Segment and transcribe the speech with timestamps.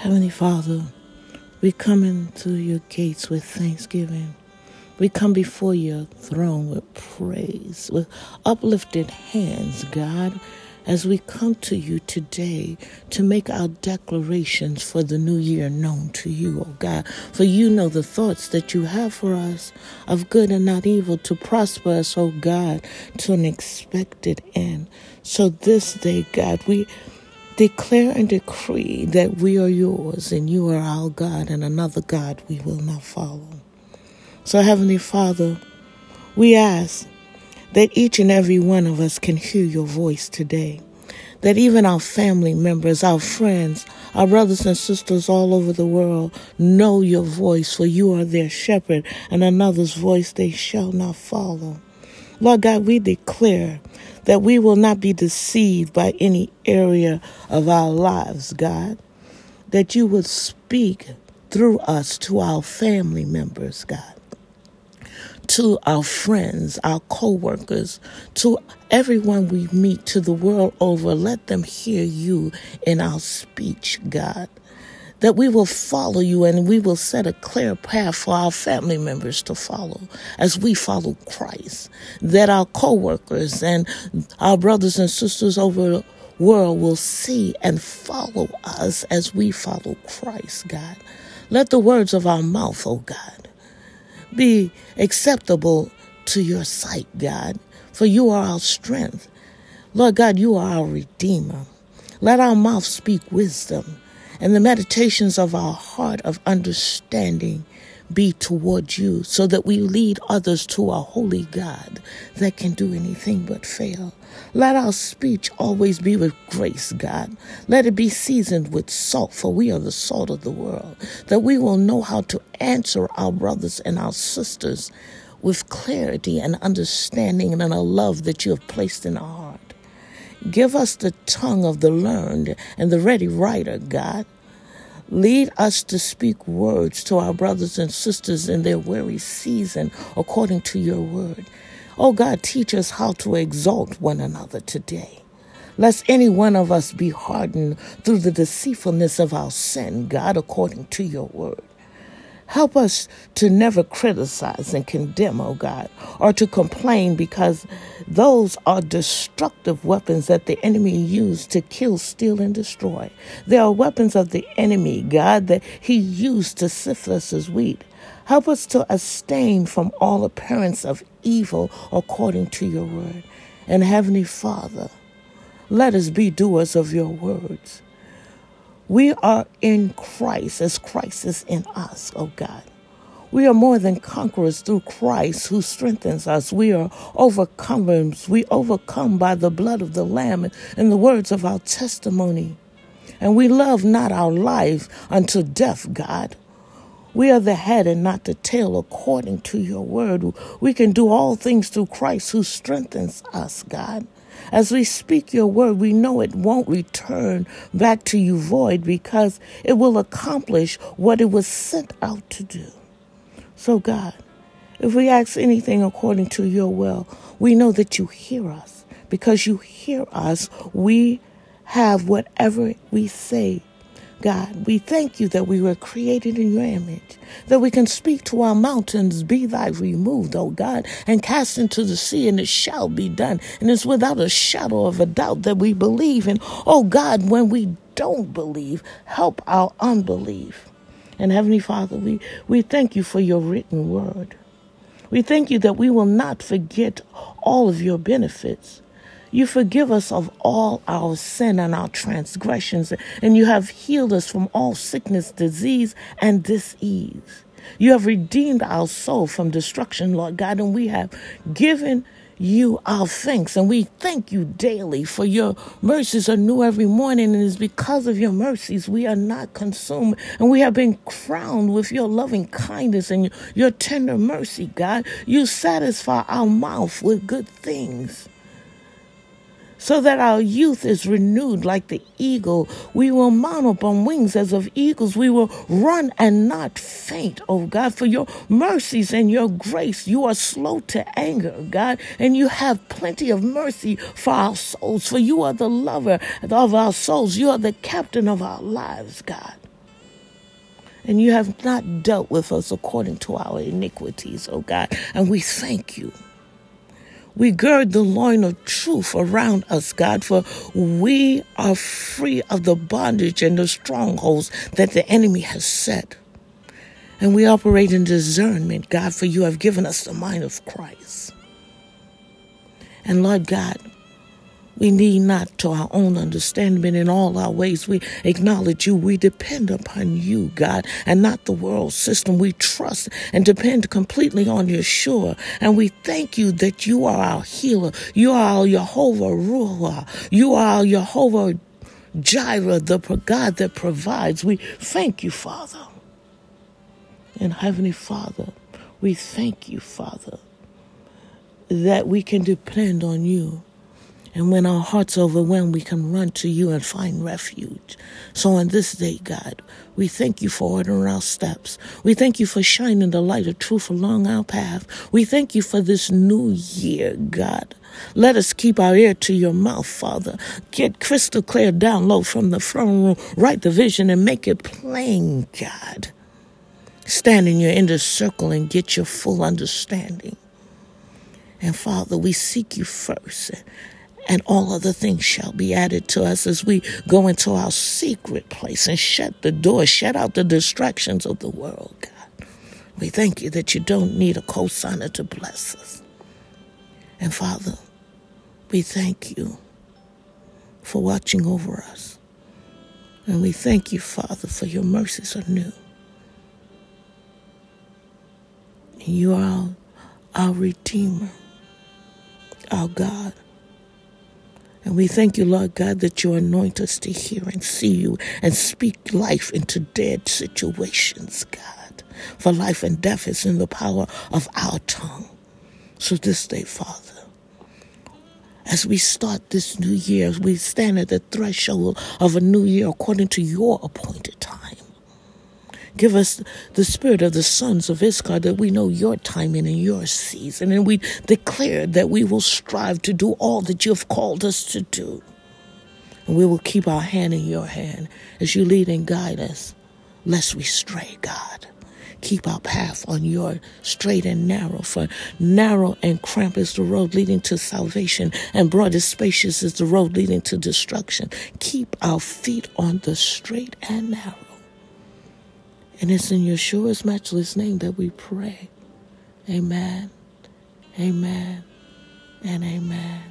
[0.00, 0.82] Heavenly Father,
[1.60, 4.34] we come into your gates with thanksgiving.
[4.98, 8.08] We come before your throne with praise, with
[8.46, 10.40] uplifted hands, God,
[10.86, 12.78] as we come to you today
[13.10, 17.06] to make our declarations for the new year known to you, oh God.
[17.34, 19.70] For you know the thoughts that you have for us
[20.08, 22.82] of good and not evil to prosper us, oh God,
[23.18, 24.88] to an expected end.
[25.22, 26.86] So this day, God, we
[27.60, 32.42] declare and decree that we are yours and you are our God and another God
[32.48, 33.50] we will not follow.
[34.44, 35.58] So, Heavenly Father,
[36.36, 37.06] we ask
[37.74, 40.80] that each and every one of us can hear your voice today.
[41.42, 46.32] That even our family members, our friends, our brothers and sisters all over the world
[46.56, 51.76] know your voice, for you are their shepherd, and another's voice they shall not follow.
[52.40, 53.80] Lord God, we declare
[54.24, 58.98] that we will not be deceived by any area of our lives, God.
[59.68, 61.08] That you would speak
[61.50, 64.14] through us to our family members, God.
[65.48, 68.00] To our friends, our co workers,
[68.34, 68.58] to
[68.90, 72.52] everyone we meet, to the world over, let them hear you
[72.86, 74.48] in our speech, God
[75.20, 78.98] that we will follow you and we will set a clear path for our family
[78.98, 80.00] members to follow
[80.38, 81.90] as we follow Christ.
[82.20, 83.86] That our co-workers and
[84.38, 86.04] our brothers and sisters over the
[86.38, 90.96] world will see and follow us as we follow Christ, God.
[91.50, 93.48] Let the words of our mouth, oh God,
[94.34, 95.90] be acceptable
[96.26, 97.58] to your sight, God,
[97.92, 99.28] for you are our strength.
[99.92, 101.66] Lord God, you are our Redeemer.
[102.20, 104.00] Let our mouth speak wisdom
[104.40, 107.64] and the meditations of our heart of understanding
[108.12, 112.00] be toward you so that we lead others to a holy God
[112.36, 114.12] that can do anything but fail.
[114.54, 117.36] Let our speech always be with grace, God.
[117.68, 121.40] Let it be seasoned with salt, for we are the salt of the world, that
[121.40, 124.90] we will know how to answer our brothers and our sisters
[125.42, 129.49] with clarity and understanding and a love that you have placed in our heart.
[130.48, 134.26] Give us the tongue of the learned and the ready writer, God.
[135.10, 140.62] Lead us to speak words to our brothers and sisters in their weary season according
[140.62, 141.44] to your word.
[141.98, 145.22] Oh God, teach us how to exalt one another today.
[145.78, 150.86] Lest any one of us be hardened through the deceitfulness of our sin, God, according
[150.86, 151.60] to your word.
[152.50, 153.06] Help us
[153.36, 155.88] to never criticize and condemn, oh God,
[156.18, 157.64] or to complain because
[158.08, 163.08] those are destructive weapons that the enemy used to kill, steal, and destroy.
[163.46, 167.84] They are weapons of the enemy, God, that he used to sift us as wheat.
[168.24, 173.22] Help us to abstain from all appearance of evil according to your word.
[173.68, 174.90] And Heavenly Father,
[175.68, 177.80] let us be doers of your words.
[178.90, 182.64] We are in Christ as Christ is in us, oh God.
[183.30, 186.52] We are more than conquerors through Christ who strengthens us.
[186.52, 188.28] We are overcomers.
[188.28, 192.56] We overcome by the blood of the Lamb and the words of our testimony.
[193.20, 196.34] And we love not our life unto death, God.
[197.14, 200.34] We are the head and not the tail according to your word.
[200.60, 204.08] We can do all things through Christ who strengthens us, God.
[204.52, 209.40] As we speak your word, we know it won't return back to you void because
[209.64, 212.66] it will accomplish what it was sent out to do.
[213.56, 214.14] So, God,
[214.78, 217.06] if we ask anything according to your will,
[217.38, 218.84] we know that you hear us.
[219.08, 221.20] Because you hear us, we
[221.64, 223.62] have whatever we say
[224.22, 228.24] God, we thank you that we were created in your image, that we can speak
[228.24, 232.48] to our mountains, be thy removed, O God, and cast into the sea, and it
[232.48, 233.40] shall be done.
[233.60, 236.28] And it's without a shadow of a doubt that we believe.
[236.28, 240.68] And, oh God, when we don't believe, help our unbelief.
[241.18, 244.36] And Heavenly Father, we, we thank you for your written word.
[245.10, 247.00] We thank you that we will not forget
[247.42, 248.82] all of your benefits.
[249.30, 252.92] You forgive us of all our sin and our transgressions,
[253.22, 257.44] and you have healed us from all sickness, disease, and disease.
[257.78, 261.12] You have redeemed our soul from destruction, Lord God, and we have
[261.52, 262.04] given
[262.40, 263.56] you our thanks.
[263.56, 267.34] And we thank you daily for your mercies are new every morning.
[267.34, 270.16] And it's because of your mercies we are not consumed.
[270.38, 275.06] And we have been crowned with your loving kindness and your tender mercy, God.
[275.26, 278.29] You satisfy our mouth with good things
[279.80, 282.68] so that our youth is renewed like the eagle.
[282.94, 285.16] We will mount up on wings as of eagles.
[285.16, 290.06] We will run and not faint, oh God, for your mercies and your grace.
[290.06, 295.08] You are slow to anger, God, and you have plenty of mercy for our souls,
[295.08, 297.38] for you are the lover of our souls.
[297.38, 299.54] You are the captain of our lives, God.
[301.04, 304.96] And you have not dealt with us according to our iniquities, O God.
[305.14, 306.12] And we thank you.
[307.36, 310.44] We gird the loin of truth around us, God, for
[310.74, 316.16] we are free of the bondage and the strongholds that the enemy has set.
[317.20, 321.32] And we operate in discernment, God, for you have given us the mind of Christ.
[323.04, 323.76] And Lord God,
[324.80, 328.96] we need not to our own understanding, in all our ways we acknowledge you.
[328.96, 332.38] We depend upon you, God, and not the world system.
[332.38, 335.38] We trust and depend completely on Yeshua.
[335.60, 337.92] And we thank you that you are our healer.
[338.14, 340.08] You are our Jehovah Ruah.
[340.32, 341.58] You are our Jehovah
[342.18, 344.44] Jireh, the God that provides.
[344.44, 345.86] We thank you, Father.
[347.38, 348.48] And Heavenly Father,
[349.00, 350.38] we thank you, Father,
[351.68, 353.62] that we can depend on you.
[354.34, 357.98] And when our hearts overwhelmed, we can run to you and find refuge.
[358.32, 359.60] So on this day, God,
[359.96, 361.78] we thank you for ordering our steps.
[362.04, 364.86] We thank you for shining the light of truth along our path.
[365.10, 367.74] We thank you for this new year, God.
[368.14, 370.38] Let us keep our ear to your mouth, Father.
[370.70, 373.16] Get crystal clear download from the throne room.
[373.36, 376.12] Write the vision and make it plain, God.
[377.04, 380.36] Stand in your inner circle and get your full understanding.
[381.60, 383.50] And Father, we seek you first
[384.28, 388.48] and all other things shall be added to us as we go into our secret
[388.48, 392.46] place and shut the door, shut out the distractions of the world, God.
[392.98, 396.02] We thank you that you don't need a cosigner to bless us.
[397.18, 397.74] And Father,
[398.70, 399.58] we thank you
[400.82, 402.18] for watching over us.
[403.26, 405.72] And we thank you, Father, for your mercies are new.
[408.98, 409.68] You are
[410.34, 411.30] our, Redeemer,
[412.70, 413.32] our God.
[414.84, 418.16] And we thank you, Lord God, that you anoint us to hear and see you
[418.42, 422.02] and speak life into dead situations, God.
[422.38, 425.28] For life and death is in the power of our tongue.
[425.98, 427.12] So this day, Father,
[428.66, 432.64] as we start this new year, as we stand at the threshold of a new
[432.64, 434.39] year according to your appointed
[435.96, 436.42] Give us
[436.74, 440.72] the spirit of the sons of Issachar that we know your timing and your season.
[440.72, 444.64] And we declare that we will strive to do all that you have called us
[444.72, 445.22] to do.
[446.26, 448.08] And we will keep our hand in your hand
[448.40, 449.74] as you lead and guide us,
[450.24, 451.66] lest we stray, God.
[452.20, 455.08] Keep our path on your straight and narrow, for
[455.38, 459.86] narrow and cramped is the road leading to salvation, and broad and spacious is the
[459.86, 461.30] road leading to destruction.
[461.60, 464.49] Keep our feet on the straight and narrow
[466.00, 468.68] and it's in Yeshua's matchless name that we pray.
[469.48, 470.10] Amen,
[470.98, 471.64] amen,
[472.42, 473.29] and amen.